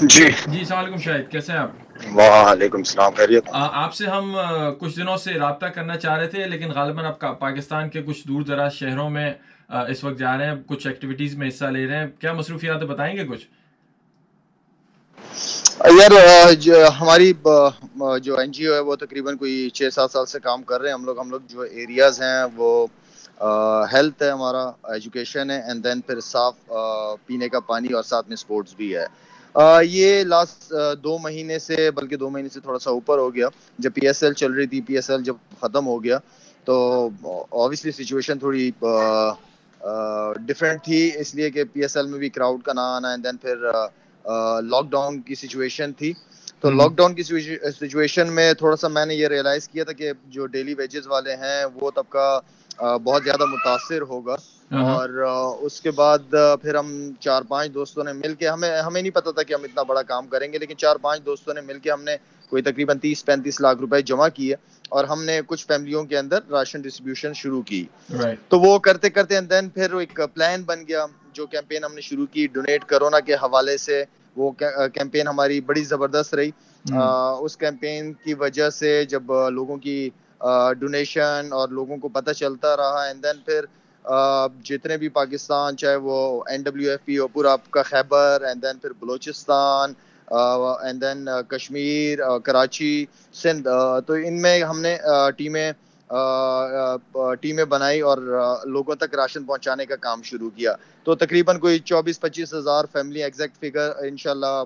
[0.00, 1.70] جی۔ جی السلام علیکم شاہد کیسے ہیں آپ؟
[2.16, 4.36] وعلیکم السلام خیریت۔ آپ سے ہم
[4.80, 8.42] کچھ دنوں سے رابطہ کرنا چاہ رہے تھے لیکن غالباً آپ پاکستان کے کچھ دور
[8.42, 9.32] دراز شہروں میں
[9.88, 13.16] اس وقت جا رہے ہیں کچھ ایکٹیویٹیز میں حصہ لے رہے ہیں۔ کیا مصروفیات بتائیں
[13.16, 13.46] گے کچھ؟
[15.90, 16.12] یار
[17.00, 17.32] ہماری
[18.22, 20.88] جو این جی او ہے وہ تقریباً کوئی چھ سات سال سے کام کر رہے
[20.88, 22.70] ہیں۔ ہم لوگ ہم لوگ جو ایریاز ہیں وہ
[23.92, 26.54] ہیلتھ ہے ہمارا ایجوکیشن ہے اینڈ دین پھر صاف
[27.26, 29.06] پینے کا پانی اور ساتھ میں اسپورٹس بھی ہے۔
[29.82, 30.72] یہ لاسٹ
[31.04, 34.22] دو مہینے سے بلکہ دو مہینے سے تھوڑا سا اوپر ہو گیا۔ جب پی ایس
[34.22, 36.18] ایل چل رہی تھی پی ایس ایل جب ختم ہو گیا
[36.66, 36.74] تو
[37.24, 38.70] آبویسلی سچویشن تھوڑی
[40.46, 43.24] ڈفرینٹ تھی۔ اس لیے کہ پی ایس ایل میں بھی کراؤڈ کا نہ آنا اینڈ
[43.24, 43.56] دین پھر
[44.62, 46.12] لاک ڈاؤن کی سچویشن تھی۔
[46.60, 50.12] تو لاک ڈاؤن کی سچویشن میں تھوڑا سا میں نے یہ ریئلائز کیا تھا کہ
[50.26, 52.40] جو ڈیلی ویجز والے ہیں وہ طبقہ
[53.04, 54.36] بہت زیادہ متاثر ہوگا۔
[54.70, 55.08] اور
[55.60, 59.30] اس کے بعد پھر ہم چار پانچ دوستوں نے مل کے ہمیں ہمیں نہیں پتا
[59.30, 61.90] تھا کہ ہم اتنا بڑا کام کریں گے لیکن چار پانچ دوستوں نے مل کے
[61.90, 62.16] ہم نے
[62.48, 64.54] کوئی تقریباً تیس پینتیس لاکھ روپے جمع کیے
[64.88, 67.84] اور ہم نے کچھ فیملیوں کے اندر راشن ڈسٹریبیوشن شروع کی۔
[68.48, 72.26] تو وہ کرتے کرتے دین پھر ایک پلان بن گیا جو کیمپین ہم نے شروع
[72.32, 74.04] کی ڈونیٹ کرونا کے حوالے سے۔
[74.36, 74.50] وہ
[74.94, 76.50] کیمپین ہماری بڑی زبردست رہی۔
[77.40, 80.10] اس کیمپین کی وجہ سے جب لوگوں کی
[80.78, 83.64] ڈونیشن اور لوگوں کو پتہ چلتا رہا اینڈ دین پھر
[84.64, 88.62] جتنے بھی پاکستان، چاہے وہ این ڈبلیو ایف پی ہو، پورا آپ کا خیبر اینڈ
[88.62, 89.92] دین پھر بلوچستان
[90.28, 93.68] اینڈ دین کشمیر کراچی، سندھ
[94.06, 94.96] تو ان میں ہم نے
[95.36, 95.72] ٹیمیں
[97.40, 98.18] ٹیمیں بنائی اور
[98.66, 100.74] لوگوں تک راشن پہنچانے کا کام شروع کیا۔
[101.06, 104.62] تو تقریباً کوئی چوبیس پچیس ہزار فیملی ایگزیکٹ فگر ان شاء اللہ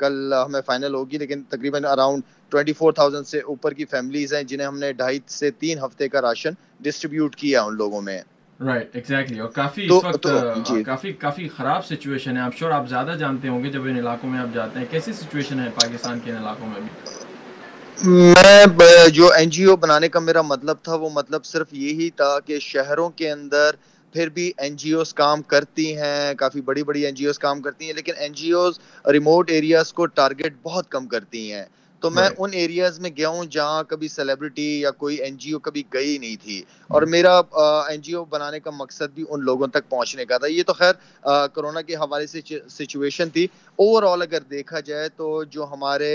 [0.00, 4.42] کل ہمیں فائنل ہوگی، لیکن تقریباً اراؤنڈ ٹوئنٹی فور تھاؤزینڈ سے اوپر کی فیملیز ہیں،
[4.42, 8.20] جنہیں ہم نے ڈھائی سے تین ہفتے کا راشن ڈسٹریبیوٹ کیا ان لوگوں میں۔
[8.60, 8.96] رائٹ
[9.40, 10.26] اور کافی اس وقت
[10.66, 13.96] جی۔ کافی کافی خراب سچویشن ہے۔ آپ شور آپ زیادہ جانتے ہوں گے جب ان
[13.98, 16.88] علاقوں میں آپ جاتے ہیں۔ کیسی سچویشن ہے پاکستان کے ان علاقوں میں بھی
[18.76, 22.38] میں جو این جی او بنانے کا میرا مطلب تھا وہ مطلب صرف یہی تھا
[22.40, 23.76] کہ شہروں کے اندر
[24.14, 27.60] پھر بھی این جی اوز کام کرتی ہیں۔ کافی بڑی بڑی این جی اوز کام
[27.62, 28.78] کرتی ہیں لیکن N G Os
[29.12, 31.64] remote areas کو ٹارگیٹ بہت کم کرتی ہیں۔
[32.04, 35.58] تو میں ان ایریاز میں گیا ہوں جہاں کبھی سیلیبریٹی یا کوئی این جی او
[35.58, 37.36] کبھی گئی نہیں تھی اور میرا
[37.88, 40.72] این جی او بنانے کا مقصد بھی ان لوگوں تک پہنچنے کا تھا۔ یہ تو
[40.72, 40.92] خیر
[41.54, 43.46] کرونا کے حوالے سے سچویشن تھی۔
[43.78, 46.12] اوور آل اگر دیکھا جائے تو جو ہمارے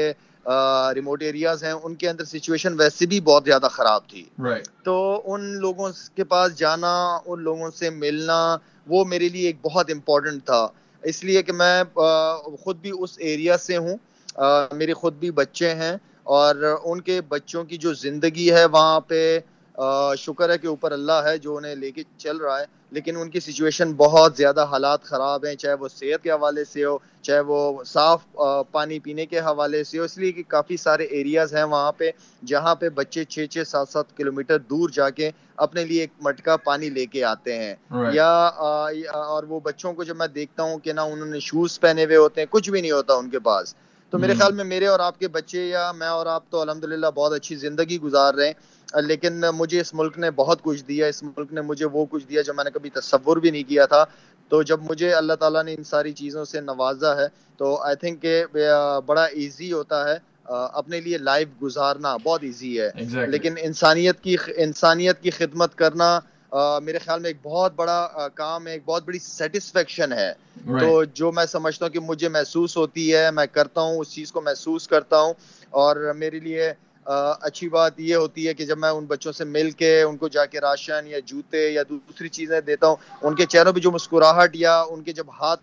[0.96, 4.24] ریموٹ ایریاز ہیں ان کے اندر سچویشن ویسے بھی بہت زیادہ خراب تھی۔
[4.84, 6.94] تو ان لوگوں کے پاس جانا
[7.26, 8.40] ان لوگوں سے ملنا
[8.88, 10.68] وہ میرے لیے ایک بہت امپورٹنٹ تھا۔
[11.04, 11.84] اس لیے کہ میں
[12.64, 13.98] خود بھی اس ایریا سے ہوں۔
[14.72, 15.96] میرے خود بھی بچے ہیں
[16.28, 19.40] اور ان کے بچوں کی جو زندگی ہے وہاں پہ
[20.18, 23.30] شکر ہے کہ اوپر اللہ ہے جو انہیں لے کے چل رہا ہے لیکن ان
[23.30, 27.40] کی سچویشن بہت زیادہ حالات خراب ہیں چاہے وہ صحت کے حوالے سے ہو چاہے
[27.40, 28.22] وہ صاف
[28.72, 32.10] پانی پینے کے حوالے سے ہو اس لیے کہ کافی سارے ایریاز ہیں وہاں پہ
[32.44, 36.12] جہاں پہ بچے چھ چھ سات سات کلو میٹر دور جا کے اپنے لیے ایک
[36.22, 37.76] مٹکا پانی لے کے آتے ہیں۔
[38.12, 38.30] یا
[39.14, 42.18] اور وہ بچوں کو جب میں دیکھتا ہوں کہ نہ انہوں نے شوز پہنے ہوئے
[42.18, 43.74] ہوتے ہیں کچھ بھی نہیں ہوتا ان کے پاس۔
[44.10, 46.84] تو میرے خیال میں میرے اور آپ کے بچے یا میں اور آپ تو الحمد
[46.84, 48.54] للہ بہت اچھی زندگی گزار رہے ہیں۔
[49.02, 52.42] لیکن مجھے اس ملک نے بہت کچھ دیا اس ملک نے مجھے وہ کچھ دیا
[52.42, 54.04] جو میں نے کبھی تصور بھی نہیں کیا تھا۔
[54.52, 57.28] تو جب مجھے اللہ تعالیٰ نے ان ساری چیزوں سے نوازا ہے
[57.58, 58.44] تو آئی تھنک کہ
[59.06, 60.18] بڑا ایزی ہوتا ہے
[60.74, 62.90] اپنے لیے لائف گزارنا بہت ایزی ہے۔
[63.26, 66.20] لیکن انسانیت کی انسانیت کی خدمت کرنا
[66.84, 70.34] میرے خیال میں ایک بہت بڑا کام ہے ایک بہت بڑی سیٹسفیکشن ہے۔
[70.80, 74.32] تو جو میں سمجھتا ہوں کہ مجھے محسوس ہوتی ہے میں کرتا ہوں اس چیز
[74.32, 75.34] کو محسوس کرتا ہوں۔
[75.70, 76.74] اور میرے لیے
[77.42, 80.28] اچھی بات یہ ہوتی ہے کہ جب میں ان بچوں سے مل کے ان کو
[80.28, 83.92] جا کے راشن یا جوتے یا دوسری چیزیں دیتا ہوں ان کے چہروں پہ جو
[83.92, 85.62] مسکراہٹ یا ان کے جب ہاتھ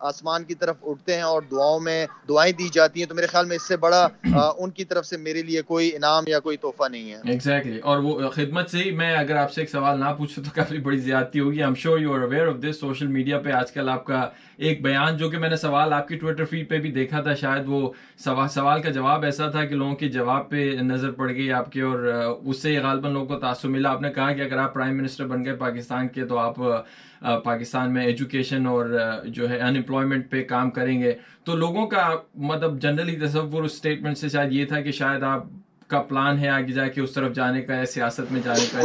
[0.00, 3.46] آسمان کی طرف اٹھتے ہیں اور دعاؤں میں دعائیں دی جاتی ہیں، تو میرے خیال
[3.46, 4.06] میں اس سے بڑا
[4.58, 7.80] ان کی طرف سے میرے لیے کوئی انعام یا کوئی تحفہ نہیں ہے۔ Exactly exactly.
[7.82, 10.78] اور وہ خدمت سے ہی میں اگر آپ سے ایک سوال نہ پوچھوں تو کافی
[10.78, 13.88] بڑی زیادتی ہوگی۔ I'm sure you are aware of this social media پہ آج کل
[13.88, 16.90] آپ کا ایک بیان، جو کہ میں نے سوال آپ کی ٹویٹر فیڈ پہ بھی
[16.92, 17.90] دیکھا تھا، شاید وہ
[18.54, 21.82] سوال کا جواب ایسا تھا کہ لوگوں کے جواب پہ نظر پڑ گئی آپ کے
[21.82, 21.98] اور
[22.44, 25.26] اس سے غالباً لوگوں کو تاثر ملا۔ آپ نے کہا کہ اگر آپ پرائم منسٹر
[25.26, 26.56] بن گئے پاکستان کے، تو آپ
[27.44, 28.86] پاکستان میں ایجوکیشن اور
[29.26, 31.12] جو ہے انمپلائمنٹ پہ کام کریں گے۔
[31.44, 35.42] تو لوگوں کا مطلب جنرلی تصور اس اسٹیٹمنٹ سے شاید یہ تھا کہ شاید آپ
[35.88, 38.78] کا پلان ہے آگے جا کے اس طرف جانے کا یا سیاست میں جانے کا۔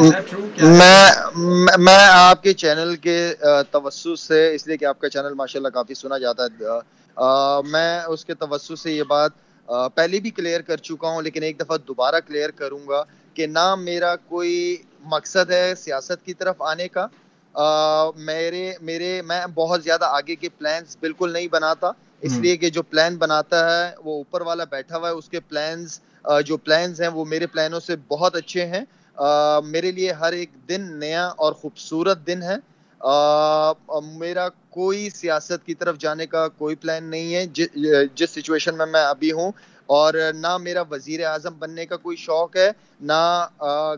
[0.61, 3.33] میں میں آپ کے چینل کے
[3.71, 7.99] توسط سے، اس لیے کہ آپ کا چینل ماشاء اللہ کافی سنا جاتا ہے۔ میں
[8.01, 9.31] اس کے توسط سے یہ بات
[9.95, 13.03] پہلے بھی کلیئر کر چکا ہوں، لیکن ایک دفعہ دوبارہ کلیئر کروں گا
[13.33, 14.75] کہ نہ میرا کوئی
[15.11, 17.07] مقصد ہے سیاست کی طرف آنے کا۔
[18.15, 21.91] میرے میرے میں بہت زیادہ آگے کے پلانس بالکل نہیں بناتا۔
[22.21, 25.39] اس لیے کہ جو پلان بناتا ہے وہ اوپر والا بیٹھا ہوا ہے اس کے
[25.39, 25.99] پلانس
[26.45, 28.83] جو پلانس ہیں وہ میرے پلانوں سے بہت اچھے ہیں۔
[29.65, 32.55] میرے لیے ہر ایک دن نیا اور خوبصورت دن ہے۔
[34.13, 37.45] میرا کوئی سیاست کی طرف جانے کا کوئی پلان نہیں ہے۔
[38.15, 39.51] جس سچویشن میں میں ابھی ہوں
[39.85, 42.69] اور نہ میرا وزیر اعظم بننے کا کوئی شوق ہے
[43.01, 43.47] نہ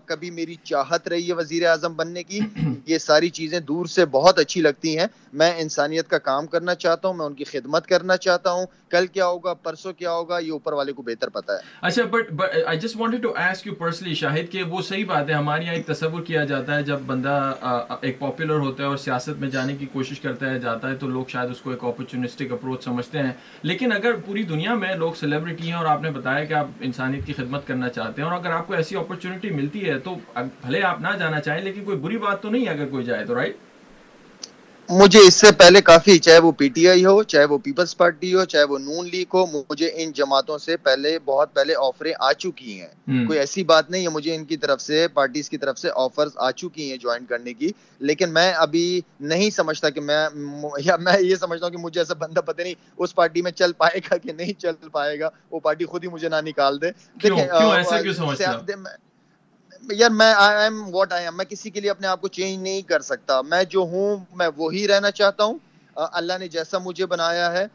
[0.05, 2.39] کبھی میری چاہت رہی ہے وزیر اعظم بننے کی۔
[2.85, 7.07] یہ ساری چیزیں دور سے بہت اچھی لگتی ہیں۔ میں انسانیت کا کام کرنا چاہتا
[7.07, 10.51] ہوں میں ان کی خدمت کرنا چاہتا ہوں۔ کل کیا ہوگا پرسوں کیا ہوگا یہ
[10.51, 14.13] اوپر والے کو بہتر پتا ہے۔ اچھا but I just wanted to ask you personally
[14.13, 17.53] Shahid کہ وہ صحیح بات ہے ہمارے یہاں ایک تصور کیا جاتا ہے جب بندہ
[18.01, 21.07] ایک پاپولر ہوتا ہے اور سیاست میں جانے کی کوشش کرتا ہے جاتا ہے تو
[21.07, 23.31] لوگ شاید اس کو ایک اپرچونسٹک اپروچ سمجھتے ہیں۔
[23.61, 27.25] لیکن اگر پوری دنیا میں لوگ سیلیبریٹی ہیں اور آپ نے بتایا کہ آپ انسانیت
[27.25, 30.83] کی خدمت کرنا چاہتے ہیں اور اگر آپ کو ایسی اپرچونٹی ملتی ہے تو بھلے
[30.83, 33.35] آپ نہ جانا چاہیں لیکن کوئی بری بات تو نہیں ہے اگر کوئی جائے تو
[33.35, 33.55] رائٹ
[34.89, 38.33] مجھے اس سے پہلے کافی چاہے وہ پی ٹی آئی ہو چاہے وہ پیپلز پارٹی
[38.35, 42.33] ہو چاہے وہ نون لیگ ہو مجھے ان جماعتوں سے پہلے بہت پہلے آفریں آ
[42.33, 42.87] چکی ہیں۔
[43.27, 46.31] کوئی ایسی بات نہیں ہے مجھے ان کی طرف سے پارٹیز کی طرف سے آفرز
[46.35, 50.27] آ چکی ہیں جوائن کرنے کی۔ لیکن میں ابھی نہیں سمجھتا کہ میں
[50.85, 53.73] یا میں یہ سمجھتا ہوں کہ مجھے ایسا بندہ پتہ نہیں اس پارٹی میں چل
[53.73, 56.91] پائے گا کہ نہیں چل پائے گا۔ وہ پارٹی خود ہی مجھے نہ نکال دے۔
[57.23, 57.45] دیکھیں
[59.91, 62.61] یار میں I am what I am میں کسی کے لیے اپنے آپ کو چینج
[62.63, 63.41] نہیں کر سکتا.
[63.41, 65.57] میں جو ہوں، میں وہی رہنا چاہتا ہوں.
[65.95, 67.65] اللہ نے جیسا مجھے بنایا ہے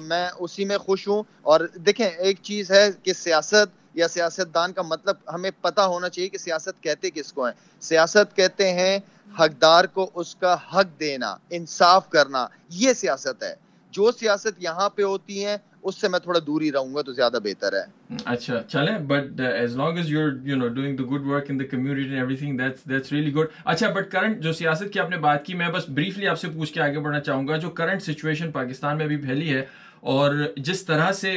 [0.00, 1.22] میں اسی میں خوش ہوں.
[1.42, 6.08] اور دیکھیں، ایک چیز ہے کہ سیاست، یا سیاست دان کا مطلب ہمیں پتہ ہونا
[6.08, 7.52] چاہیے کہ سیاست کہتے کس کو ہیں.
[7.82, 8.98] سیاست کہتے ہیں
[9.34, 12.46] حقدار کو اس کا حق دینا، انصاف کرنا.
[12.68, 13.54] یہ سیاست ہے.
[13.92, 17.12] جو سیاست یہاں پہ ہوتی ہیں اس سے میں تھوڑا دور ہی رہوں گا تو
[17.12, 21.26] زیادہ بہتر ہے۔ اچھا چلیں but as long as you you know doing the good
[21.26, 25.00] work in the community everything that's that's really good اچھا بٹ کرنٹ جو سیاست کی
[25.00, 27.56] آپ نے بات کی، میں بس بریفلی آپ سے پوچھ کے آگے بڑھنا چاہوں گا،
[27.56, 29.64] جو کرنٹ سچویشن پاکستان میں ابھی پھیلی ہے،
[30.02, 31.36] اور جس طرح سے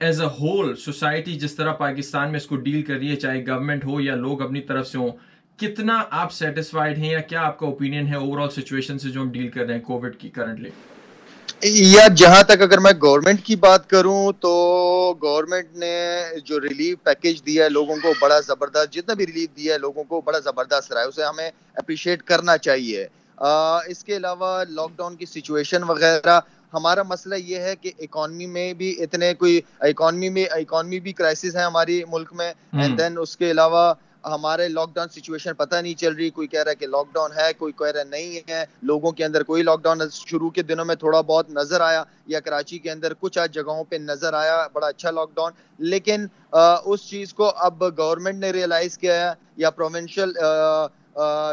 [0.00, 3.46] ایز اے ہول سوسائٹی جس طرح پاکستان میں اس کو ڈیل کر رہی ہے، چاہے
[3.46, 5.10] گورنمنٹ ہو یا لوگ اپنی طرف سے ہوں،
[5.58, 9.20] کتنا آپ سیٹسفائڈ ہیں یا کیا آپ کا اوپینین ہے اوور آل سچویشن سے جو
[9.20, 10.70] ہم ڈیل کر رہے ہیں کووڈ کی کرنٹلی
[11.62, 14.50] یا جہاں تک اگر میں گورنمنٹ کی بات کروں تو
[15.22, 19.74] گورنمنٹ نے جو ریلیف پیکج دیا ہے لوگوں کو بڑا زبردست جتنا بھی ریلیف دیا
[19.74, 23.06] ہے لوگوں کو بڑا زبردست رہا ہے اسے ہمیں اپریشیٹ کرنا چاہیے۔
[23.86, 26.40] اس کے علاوہ لاک ڈاؤن کی سچویشن وغیرہ
[26.72, 31.56] ہمارا مسئلہ یہ ہے کہ اکانومی میں بھی اتنے کوئی اکانومی میں اکانومی بھی کرائسس
[31.56, 33.92] ہے ہماری ملک میں۔ اینڈ دین اس کے علاوہ
[34.28, 37.32] ہمارے لاک ڈاؤن سچویشن پتہ نہیں چل رہی، کوئی کہہ رہا ہے کہ لاک ڈاؤن
[37.36, 40.84] ہے، کوئی کہہ رہا نہیں ہے۔ لوگوں کے اندر کوئی لاک ڈاؤن شروع کے دنوں
[40.84, 44.66] میں تھوڑا بہت نظر آیا یا کراچی کے اندر کچھ آج جگہوں پہ نظر آیا،
[44.72, 45.52] بڑا اچھا لاک ڈاؤن
[45.90, 50.32] لیکن اس چیز کو اب گورنمنٹ نے ریئلائز کیا ہے یا پروونشل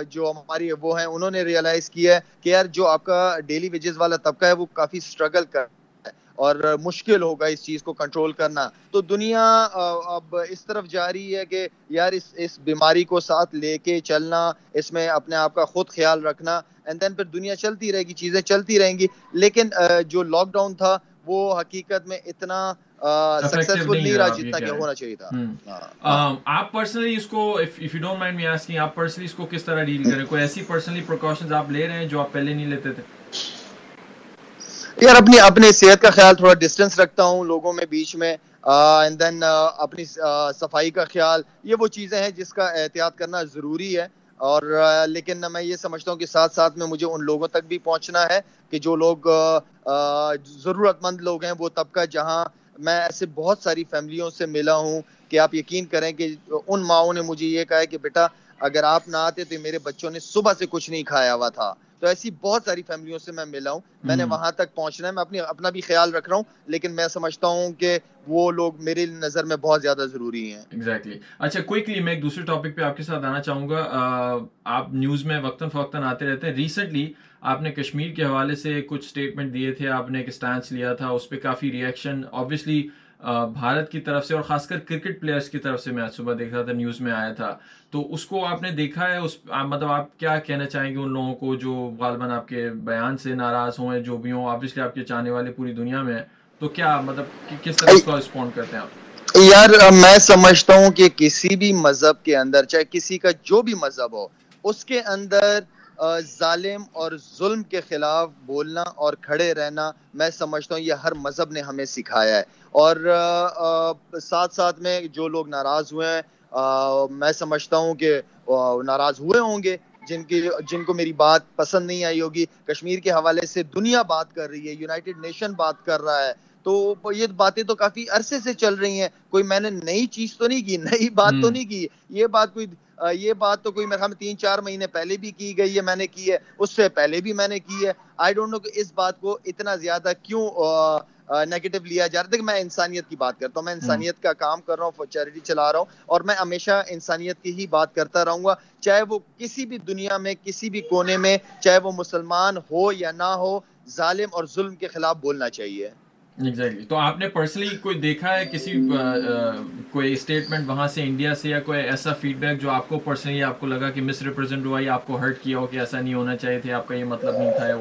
[0.10, 3.70] جو ہماری وہ ہیں، انہوں نے ریئلائز کیا ہے کہ یار جو آپ کا ڈیلی
[3.70, 5.66] ویجز والا طبقہ ہے، وہ کافی اسٹرگل کر
[6.36, 9.46] اور مشکل ہوگا اس چیز کو کنٹرول کرنا۔ تو دنیا
[10.06, 14.00] اب اس طرف جا رہی ہے کہ یار اس اس بیماری کو ساتھ لے کے
[14.00, 18.04] چلنا اس میں اپنے آپ کا خود خیال رکھنا اینڈ دین پھر دنیا چلتی رہے
[18.04, 19.70] گی چیزیں چلتی رہیں گی۔ لیکن
[20.08, 22.74] جو لاک ڈاؤن تھا وہ حقیقت میں اتنا
[23.44, 25.30] سکسیسفل نہیں رہا جتنا کہ ہونا چاہیے تھا۔
[26.46, 29.64] آپ پرسنلی اس کو if you don't mind me asking آپ پرسنلی اس کو کس
[29.64, 32.66] طرح ڈیل کریں؟ کوئی ایسی پرسنلی پریکاشنز آپ لے رہے ہیں جو آپ پہلے نہیں
[32.66, 33.04] لیتے تھے؟
[35.02, 39.20] یار، اپنی اپنے صحت کا خیال تھوڑا ڈسٹینس رکھتا ہوں، لوگوں میں بیچ میں اینڈ
[39.20, 39.44] دین
[39.78, 40.06] اپنی
[40.60, 44.08] صفائی کا خیال، یہ وہ چیزیں ہیں جس کا احتیاط کرنا ضروری ہے۔
[44.40, 44.62] اور
[45.08, 48.26] لیکن میں یہ سمجھتا ہوں کہ ساتھ ساتھ میں مجھے ان لوگوں تک بھی پہنچنا
[48.30, 49.28] ہے کہ جو لوگ
[50.64, 52.44] ضرورت مند لوگ ہیں، وہ طبقہ جہاں
[52.78, 56.34] میں ایسے بہت ساری فیملیوں سے ملا ہوں کہ آپ یقین کریں کہ
[56.68, 58.28] ان ماؤں نے مجھے یہ کہا ہے کہ بیٹا،
[58.60, 61.74] اگر آپ نہ آتے تو میرے بچوں نے صبح سے کچھ نہیں کھایا ہوا تھا۔
[62.00, 65.14] تو ایسی بہت ساری فیملیوں سے میں ملا ہوں۔ میں نے وہاں تک پہنچنا ہے۔
[65.14, 68.84] میں اپنی اپنا بھی خیال رکھ رہا ہوں لیکن میں سمجھتا ہوں کہ وہ لوگ
[68.84, 72.82] میرے نظر میں بہت زیادہ ضروری ہیں۔ ایگزیکٹلی اچھا کوئکلی میں ایک دوسرے ٹاپک پہ
[72.82, 73.90] آپ کے ساتھ آنا چاہوں گا۔
[74.64, 78.82] آپ نیوز میں وقتاً فوقتاً آتے رہتے ہیں۔ ریسنٹلی آپ نے کشمیر کے حوالے سے
[78.82, 82.88] کچھ اسٹیٹمنٹ دیے تھے۔ آپ نے ایک اسٹانس لیا تھا اس پہ کافی ریئیکشن آبویسلی
[83.54, 86.34] بھارت کی طرف سے اور خاص کر کرکٹ پلیئرس کی طرف سے میں آج صبح
[86.40, 87.58] دیکھ رہا تھا نیوز میں آیا تھا۔
[87.92, 91.14] تو اس کو آپ نے دیکھا ہے؟ اس مطلب آپ کیا کہنا چاہیں گے ان
[91.14, 94.96] لوگوں کو جو غالباً آپ کے بیان سے ناراض ہوں جو بھی ہوں؟ آبویسلی آپ
[94.96, 96.22] کے چاہنے والے پوری دنیا میں۔
[96.60, 97.26] تو کیا مطلب
[97.64, 101.74] کس طرح اس کا رسپونڈ کرتے ہیں آپ؟ یار میں سمجھتا ہوں کہ کسی بھی
[101.74, 104.28] مذہب کے اندر، چاہے کسی کا جو بھی مذہب ہو،
[104.64, 105.60] اس کے اندر
[106.40, 111.52] ظالم اور ظلم کے خلاف بولنا اور کھڑے رہنا، میں سمجھتا ہوں یہ ہر مذہب
[111.52, 112.44] نے ہمیں سکھایا ہے۔
[112.76, 112.96] اور
[114.22, 118.20] ساتھ ساتھ میں جو لوگ ناراض ہوئے ہیں میں سمجھتا ہوں کہ
[118.86, 119.76] ناراض ہوئے ہوں گے
[120.08, 120.42] جن کی
[120.72, 124.50] جن کو میری بات پسند نہیں آئی ہوگی کشمیر کے حوالے سے دنیا بات کر
[124.50, 126.34] رہی ہے یونائٹڈ نیشن بات کر رہا ہے
[126.66, 130.38] تو یہ باتیں تو کافی عرصے سے چل رہی ہیں کوئی میں نے نئی چیز
[130.38, 132.68] تو نہیں کی نئی بات تو نہیں کی یہ بات کوئی
[133.14, 136.08] یہ بات تو کوئی میرے تین چار مہینے پہلے بھی کی گئی ہے میں نے
[136.08, 138.92] کی ہے اس سے پہلے بھی میں نے کی ہے آئی ڈونٹ نو کہ اس
[138.96, 140.48] بات کو اتنا زیادہ کیوں
[141.28, 144.62] نیگیٹو لیا جا رہا ہے۔ میں انسانیت کی بات کرتا ہوں میں انسانیت کا کام
[144.62, 148.26] کر رہا ہوں چیریٹی چلا رہا ہوں اور میں ہمیشہ انسانیت کی ہی بات کرتا
[148.26, 152.58] رہوں گا۔ چاہے وہ کسی بھی دنیا میں کسی بھی کونے میں چاہے وہ مسلمان
[152.72, 155.90] ہو یا نہ ہو ظالم اور ظلم کے خلاف بولنا چاہیے۔
[156.38, 158.72] ایگزیکٹلی تو آپ نے پرسنلی کوئی دیکھا ہے کسی
[159.92, 163.44] کوئی اسٹیٹمنٹ وہاں سے انڈیا سے یا کوئی ایسا فیڈ بیک جو آپ کو پرسنلی
[163.44, 166.02] آپ کو لگا کہ مس ریپرزینٹ ہوا یا آپ کو ہرٹ کیا ہو کہ ایسا
[166.02, 167.76] نہیں ہونا چاہیے تھے آپ کا یہ مطلب نہیں تھا یا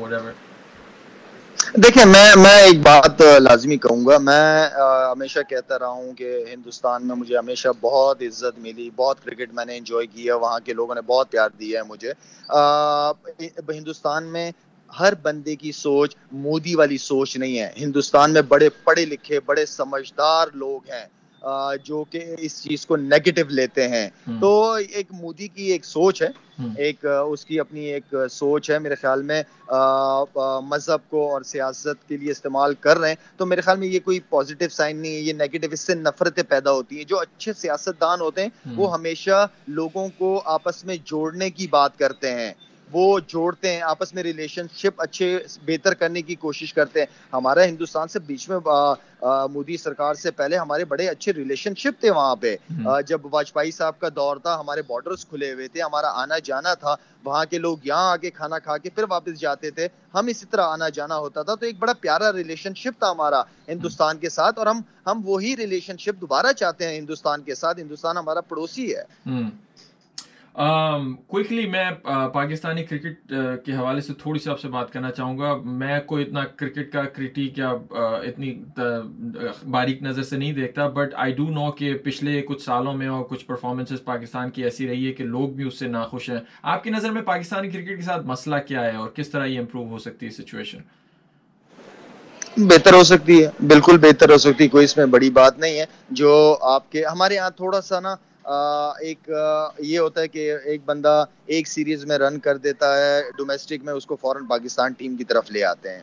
[1.83, 4.69] دیکھیں، میں میں ایک بات لازمی کہوں گا۔ میں
[5.11, 9.65] ہمیشہ کہتا رہا ہوں کہ ہندوستان میں مجھے ہمیشہ بہت عزت ملی، بہت کرکٹ میں
[9.65, 12.13] نے انجوائے کیا، وہاں کے لوگوں نے بہت پیار دیا ہے مجھے۔
[13.69, 14.51] ہندوستان میں
[14.91, 19.65] ہر بندے کی سوچ مودی والی سوچ نہیں ہے۔ ہندوستان میں بڑے پڑھے لکھے، بڑے
[19.67, 21.07] سمجھدار لوگ ہیں۔
[21.85, 24.09] جو کہ اس چیز کو نیگیٹو لیتے ہیں۔
[24.41, 26.29] تو ایک مودی کی ایک سوچ ہے۔
[26.77, 29.43] ایک اس کی اپنی ایک سوچ ہے۔ میرے خیال میں
[30.63, 34.01] مذہب کو اور سیاست کے لیے استعمال کر رہے ہیں۔ تو میرے خیال میں یہ
[34.05, 37.53] کوئی پازیٹیو سائن نہیں ہے۔ یہ نیگیٹو اس سے نفرتیں پیدا ہوتی ہیں۔ جو اچھے
[37.53, 42.53] سیاست دان ہوتے ہیں وہ ہمیشہ لوگوں کو آپس میں جوڑنے کی بات کرتے ہیں۔
[42.95, 47.65] وہ جوڑتے ہیں آپس میں ریلیشن شپ اچھے بہتر کرنے کی کوشش کرتے ہیں۔ ہمارا
[47.65, 48.59] ہندوستان سے بیچ میں
[49.53, 52.55] مودی سرکار سے پہلے ہمارے بڑے اچھے ریلیشن شپ تھے وہاں پہ۔
[53.07, 56.95] جب واجپئی صاحب کا دور تھا ہمارے بارڈرز کھلے ہوئے تھے ہمارا آنا جانا تھا۔
[57.25, 60.47] وہاں کے لوگ یہاں آ کے کھانا کھا کے پھر واپس جاتے تھے۔ ہم اسی
[60.51, 64.29] طرح آنا جانا ہوتا تھا۔ تو ایک بڑا پیارا ریلیشن شپ تھا ہمارا ہندوستان کے
[64.29, 68.41] ساتھ۔ اور ہم ہم وہی ریلیشن شپ دوبارہ چاہتے ہیں ہندوستان کے ساتھ۔ ہندوستان ہمارا
[68.41, 69.03] پڑوسی ہے۔
[70.55, 74.93] Um, کوئکلی میں uh, پاکستانی کرکٹ uh, کے حوالے سے تھوڑی سی آپ سے بات
[74.93, 75.55] کرنا چاہوں گا.
[75.65, 78.53] میں کوئی اتنا کرکٹ کا کریٹک یا uh, اتنی
[79.71, 83.25] باریک نظر سے نہیں دیکھتا بٹ آئی ڈو نو کہ پچھلے کچھ سالوں میں اور
[83.31, 86.39] کچھ پرفارمنسز پاکستان کی ایسی رہی ہے کہ لوگ بھی اس سے ناخوش ہیں.
[86.63, 89.59] آپ کی نظر میں پاکستانی کرکٹ کے ساتھ مسئلہ کیا ہے اور کس طرح یہ
[89.61, 90.79] امپروو ہو سکتی ہے سچویشن
[92.57, 93.51] بہتر ہو سکتی ہے.
[93.69, 95.85] بالکل بہتر ہو سکتی کوئی اس میں بڑی بات نہیں ہے.
[96.11, 99.31] جو آپ کے، ہمارے یہاں تھوڑا سا نا ایک
[99.79, 103.93] یہ ہوتا ہے کہ ایک بندہ ایک سیریز میں رن کر دیتا ہے ڈومیسٹک میں
[103.93, 106.03] اس کو فوراً پاکستان ٹیم کی طرف لے آتے ہیں۔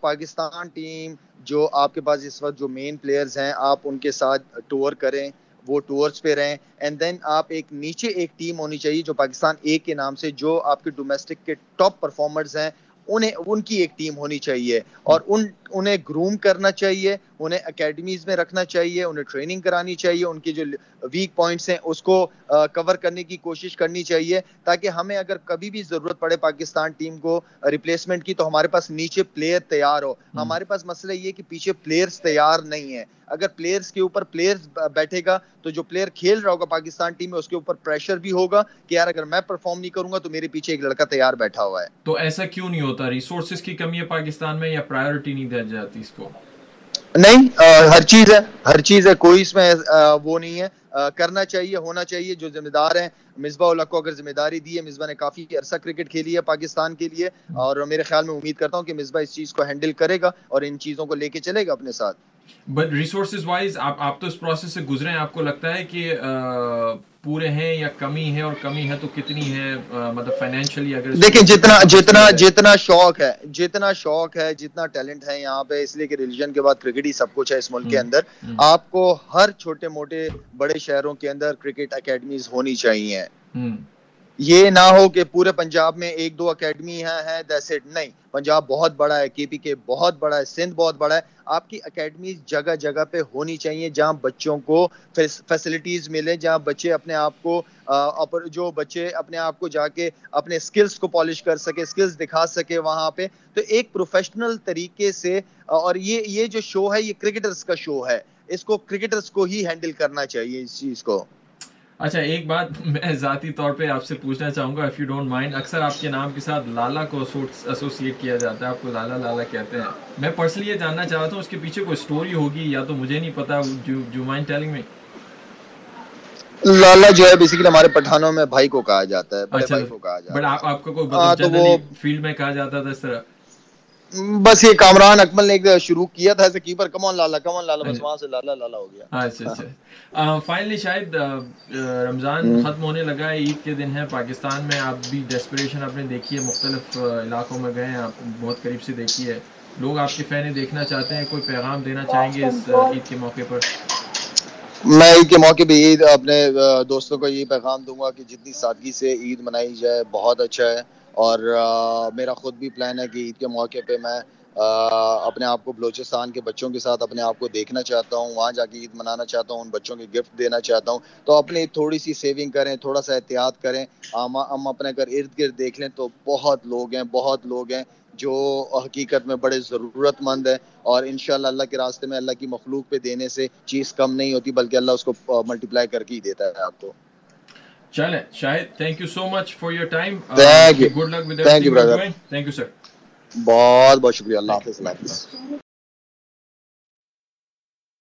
[0.00, 4.10] پاکستان ٹیم جو آپ کے پاس اس وقت جو مین پلیئرز ہیں آپ ان کے
[4.12, 5.28] ساتھ ٹور کریں
[5.66, 9.54] وہ ٹورس پہ رہیں۔ اینڈ دین آپ ایک نیچے ایک ٹیم ہونی چاہیے جو پاکستان
[9.62, 12.70] اے کے نام سے جو آپ کے ڈومیسٹک کے ٹاپ پرفارمرز ہیں
[13.08, 18.26] انہیں ان کی ایک ٹیم ہونی چاہیے۔ اور ان انہیں گروم کرنا چاہیے انہیں اکیڈمیز
[18.26, 20.64] میں رکھنا چاہیے انہیں ٹریننگ کرانی چاہیے ان کی جو
[21.12, 22.26] ویک پوائنٹس ہیں اس کو
[22.74, 27.18] کور کرنے کی کوشش کرنی چاہیے تاکہ ہمیں اگر کبھی بھی ضرورت پڑے پاکستان ٹیم
[27.18, 31.42] کو ریپلیسمنٹ کی تو ہمارے پاس نیچے پلیئر تیار ہو۔ ہمارے پاس مسئلہ یہ کہ
[31.48, 36.08] پیچھے پلیئرز تیار نہیں ہے اگر پلیئرز کے اوپر پلیئرز بیٹھے گا تو جو پلیئر
[36.08, 39.24] کھیل رہا ہوگا پاکستان ٹیم میں اس کے اوپر پریشر بھی ہوگا کہ یار اگر
[39.24, 42.16] میں پرفارم نہیں کروں گا تو میرے پیچھے ایک لڑکا تیار بیٹھا ہوا ہے۔ تو
[42.16, 46.00] ایسا کیوں نہیں ہوتا؟ ریسورسز کی کمی ہے پاکستان میں یا پرائیورٹی نہیں دی جاتی
[46.00, 46.28] اس کو؟
[47.16, 47.48] نہیں
[47.94, 49.74] ہر چیز ہے، ہر چیز ہے، کوئی اس میں
[50.22, 50.68] وہ نہیں ہے۔
[51.14, 54.76] کرنا چاہیے، ہونا چاہیے، جو ذمہ دار ہیں، مصباح اللہ کو اگر ذمہ داری دی
[54.76, 58.34] ہے، مصباح نے کافی عرصہ کرکٹ کھیلی ہے پاکستان کے لیے۔ اور میرے خیال میں
[58.34, 61.14] امید کرتا ہوں کہ مصباح اس چیز کو ہینڈل کرے گا اور ان چیزوں کو
[61.14, 62.16] لے کے چلے گا اپنے ساتھ۔
[62.70, 65.84] بٹ ریسورسز وائز آپ آپ تو اس پروسیس سے گزرے ہیں، آپ کو لگتا ہے
[65.84, 66.14] کہ
[67.24, 71.40] پورے ہیں یا کمی ہے اور کمی ہے تو کتنی ہے مطلب فائنینشلی اگر دیکھیں
[71.42, 76.06] جتنا جتنا جتنا شوق ہے جتنا شوق ہے جتنا ٹیلنٹ ہے یہاں پہ اس لیے
[76.06, 79.04] کہ ریلیجن کے بعد کرکٹ ہی سب کچھ ہے اس ملک کے اندر آپ کو
[79.34, 83.24] ہر چھوٹے موٹے بڑے شہروں کے اندر کرکٹ اکیڈمیز ہونی چاہیے۔
[84.38, 88.92] یہ نہ ہو کہ پورے پنجاب میں ایک دو اکیڈمی ہیں دیسٹ نہیں، پنجاب بہت
[88.96, 92.32] بڑا ہے کے پی کے بہت بڑا ہے سندھ بہت بڑا ہے۔ آپ کی اکیڈمی
[92.46, 97.62] جگہ جگہ پہ ہونی چاہیے جہاں بچوں کو فیسلٹیز ملے جہاں بچے اپنے آپ کو
[98.52, 102.46] جو بچے اپنے آپ کو جا کے اپنے سکلز کو پالش کر سکے سکلز دکھا
[102.46, 107.12] سکے وہاں پہ۔ تو ایک پروفیشنل طریقے سے اور یہ یہ جو شو ہے، یہ
[107.18, 111.24] کرکٹرز کا شو ہے۔ اس کو کرکٹرز کو ہی ہینڈل کرنا چاہیے، اس چیز کو۔
[112.02, 115.28] اچھا ایک بات میں ذاتی طور پہ آپ سے پوچھنا چاہوں گا اف یو ڈونٹ
[115.28, 117.18] مائنڈ اکثر آپ کے نام کے ساتھ لالا کو
[117.66, 121.32] ایسوسیٹ کیا جاتا ہے؟ آپ کو لالا لالا کہتے ہیں۔ میں پرسنلی یہ جاننا چاہتا
[121.32, 124.72] ہوں اس کے پیچھے کوئی اسٹوری ہوگی یا تو مجھے نہیں پتا جو مائنڈ ٹیلنگ
[124.72, 124.82] میں
[126.72, 129.86] لالا جو ہے بیسیکلی ہمارے پٹھانوں میں بھائی کو کہا جاتا ہے بڑے اچھا بھائی
[129.88, 133.20] کو کہا جاتا بٹ آپ آپ کو کوئی فیلڈ میں کہا جاتا تھا اس طرح؟
[134.14, 137.90] بس یہ کامران اکمل نے ایک شروع کیا تھا ایسے کیپر کمون لالا کمون لالا
[137.90, 141.14] بس وہاں سے لالا لالا ہو گیا۔ اچھا اچھا فائنلی شاید
[142.08, 145.96] رمضان ختم ہونے لگا ہے عید کے دن ہے پاکستان میں آپ بھی ڈیسپریشن آپ
[145.96, 149.38] نے دیکھی ہے مختلف علاقوں میں گئے ہیں آپ بہت قریب سے دیکھی ہے۔
[149.80, 153.16] لوگ آپ کے فین دیکھنا چاہتے ہیں کوئی پیغام دینا چاہیں گے اس عید کے
[153.16, 153.58] موقع پر؟
[154.84, 156.46] میں عید کے موقع پہ عید اپنے
[156.88, 160.64] دوستوں کو یہ پیغام دوں گا کہ جتنی سادگی سے عید منائی جائے بہت اچھا
[160.64, 160.80] ہے۔
[161.14, 161.38] اور
[162.14, 164.20] میرا خود بھی پلان ہے کہ عید کے موقع پہ میں
[165.22, 168.52] اپنے آپ کو بلوچستان کے بچوں کے ساتھ اپنے آپ کو دیکھنا چاہتا ہوں، وہاں
[168.52, 171.66] جا کے عید منانا چاہتا ہوں، ان بچوں کے گفٹ دینا چاہتا ہوں۔ تو اپنی
[171.66, 174.36] تھوڑی سی سیونگ کریں، تھوڑا سا احتیاط کریں۔ ہم
[174.68, 177.82] اپنے گھر ارد گرد دیکھ لیں تو بہت لوگ ہیں، بہت لوگ ہیں
[178.14, 178.34] جو
[178.84, 182.90] حقیقت میں بڑے ضرورت مند ہیں۔ اور انشاءاللہ اللہ کے راستے میں اللہ کی مخلوق
[182.90, 185.12] پہ دینے سے چیز کم نہیں ہوتی، بلکہ اللہ اس کو
[185.46, 186.92] ملٹیپلائی کر کے ہی دیتا ہے آپ کو۔
[187.92, 190.18] چلیں Shahid thank you so much for your time
[190.96, 192.70] good luck with thank you brother thank you sir
[193.32, 195.61] بہت بہت شکریہ اللہ حافظ اللہ حافظ